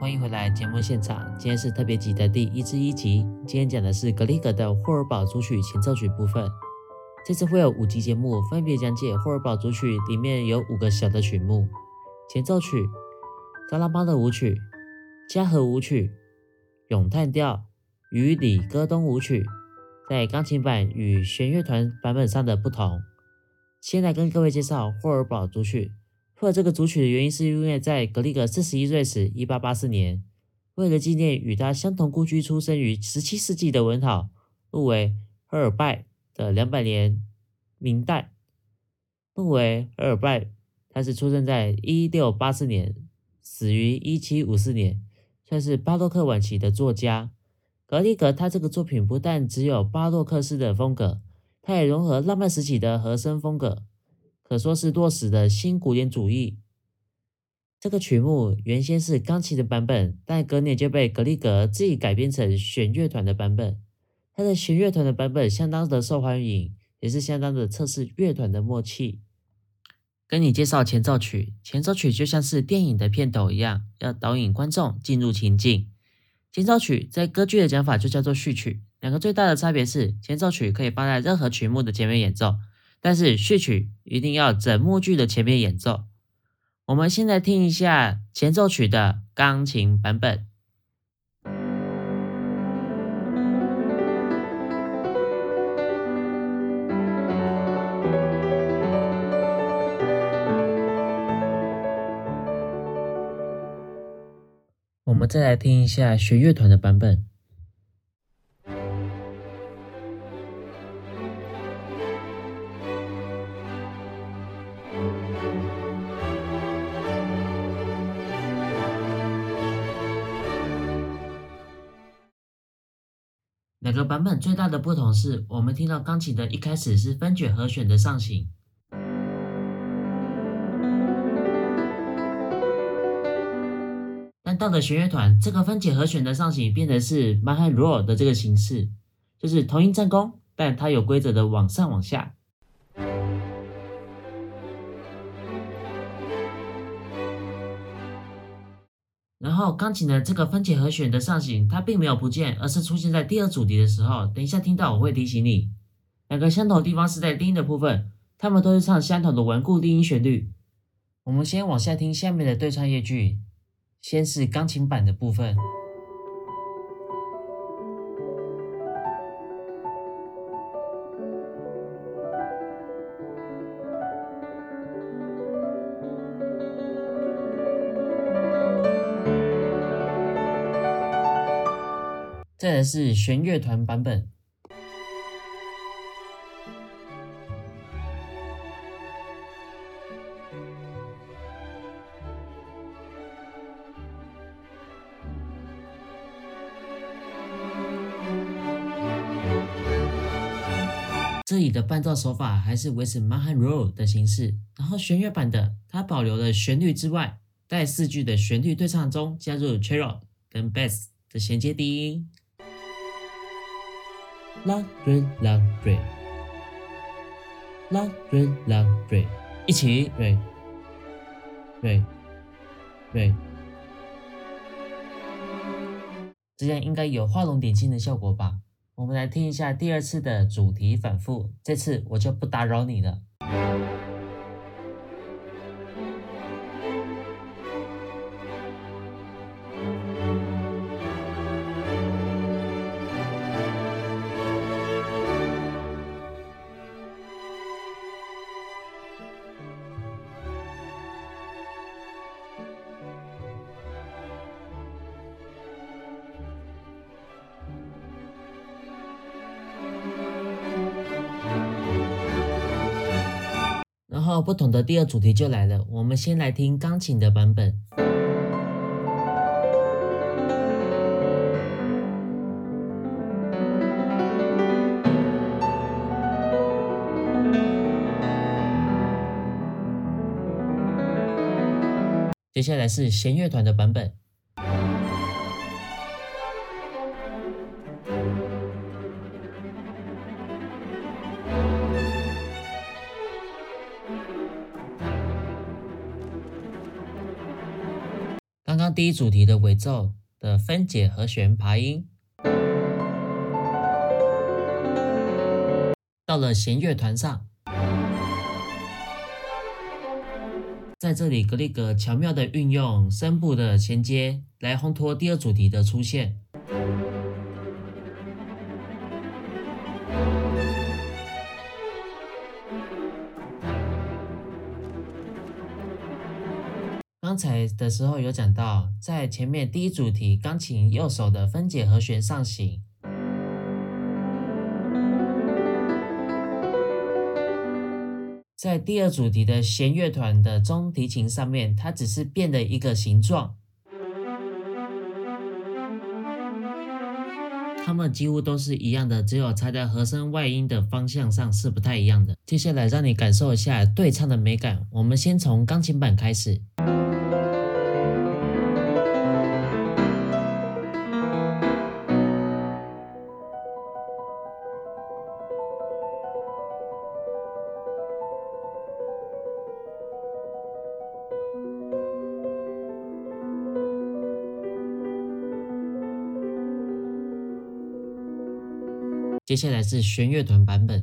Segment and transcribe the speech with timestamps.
[0.00, 1.26] 欢迎回来节目现场。
[1.40, 6.48] 今天是特别集的第一至一集，今天讲的是格里格的霍尔堡组曲前奏曲部分。
[7.26, 11.66] 这次会有五集节目，分别讲解霍尔堡组曲里面有五个小的曲目：
[12.32, 12.86] 前奏曲、
[13.68, 14.56] 扎拉巴的舞曲、
[15.28, 16.12] 加和舞曲、
[16.90, 17.64] 咏叹调
[18.12, 19.44] 与里戈东舞曲，
[20.08, 23.00] 在钢琴版与弦乐团版本上的不同。
[23.80, 25.90] 先来跟各位介绍霍尔堡组曲。
[26.38, 30.22] 会有这个组曲的原因，是因为在格里格四十一岁时，一八八四年，
[30.76, 34.30] 为了纪念与他相同故居、出生于十七世纪的文豪
[34.70, 37.24] 路维赫尔拜的两百年
[37.78, 38.32] 明代。
[39.34, 40.48] 路维赫尔拜，
[40.88, 42.94] 他是出生在一六八四年，
[43.40, 45.02] 死于一七五四年，
[45.44, 47.32] 算是巴洛克晚期的作家。
[47.84, 51.20] 格里格他这个作品不但只有巴洛克式的风格，
[51.60, 53.82] 他也融合浪漫时期的和声风格。
[54.48, 56.56] 可说是落实的新古典主义。
[57.78, 63.78] 这个曲目原先是钢琴的版本，但隔年就被格里格自己改编成弦乐团的版本。
[64.32, 69.20] 他的弦乐团的版本相当的受欢迎，也是相当的测试乐团的默契。
[70.26, 75.90] 跟你介绍前奏曲，前奏曲就像是电影的片头一样，要导引观众进入情境。
[76.50, 78.80] 前奏曲在歌剧的讲法就叫做序曲。
[79.00, 82.56] 两个最大的差别是，前奏曲可以放在任何曲目的前面演奏。
[83.00, 86.04] 但是序曲一定要整幕剧的前面演奏。
[86.86, 90.46] 我们现在听一下前奏曲的钢琴版本。
[105.04, 107.27] 我们再来听一下弦乐团的版本。
[123.88, 128.46] 两个版本最大的不同是，我们听到钢琴的一开始是分解和弦的上行，
[134.42, 138.90] 但到了弦乐团，这个分解和弦的上行变得是 m a h a r o 的这个形式，
[139.38, 142.34] 就是同音正弓，但它有规则的往上往下。
[149.58, 154.24] 后钢琴的这个分解和弦的上行，它并没有不见，而是出现在第二主题的时候。
[154.28, 155.68] 等一下听到我会提醒你，
[156.28, 160.52] 两个相同的地方是在低音的部分，它们都是唱相同的顽固低音旋律。
[161.24, 163.38] 我们先往下听下面的对唱乐句，
[164.00, 165.56] 先是钢琴版的部分。
[182.58, 184.28] 再来是弦乐团版本。
[201.44, 210.20] 这里的伴奏手法还是维持 m a h a r o l 的形式，然后弦乐版的它保留了旋律之外，在四句的旋律对唱中加入 cello
[210.50, 212.28] 跟 bass 的衔接低音。
[214.64, 215.98] La re la re
[217.90, 219.24] La re la re
[219.66, 220.36] 一起 re
[221.80, 222.04] re
[223.14, 223.34] re
[226.56, 228.58] 这样应该有画龙点睛的效果吧？
[228.96, 233.22] 我们来听一下第二次的主题反复，这次我就不打扰你了。
[264.40, 267.74] 不同的第二主题就来了，我们先来听钢琴的版本。
[282.54, 284.12] 接下来是弦乐团的版本。
[298.68, 302.06] 刚刚第一主题的尾奏的分解和弦爬音，
[306.26, 307.46] 到了弦乐团上，
[310.98, 316.36] 在这里格里格巧妙的运用声部的衔接来烘托第二主题的出现。
[327.28, 332.80] 刚才的时候有讲到，在前面第一主题钢琴右手的分解和弦上行，
[338.56, 343.54] 在第二主题的弦乐团的中提琴上面，它只是变了一个形状，
[347.84, 352.34] 它们几乎都是一样的，只有插在和声外音的方向上是不太一样的。
[352.46, 356.62] 接下来让你感受一下对唱的美感，我们先从钢琴版开始。
[379.48, 381.02] 接下来是弦乐团版本。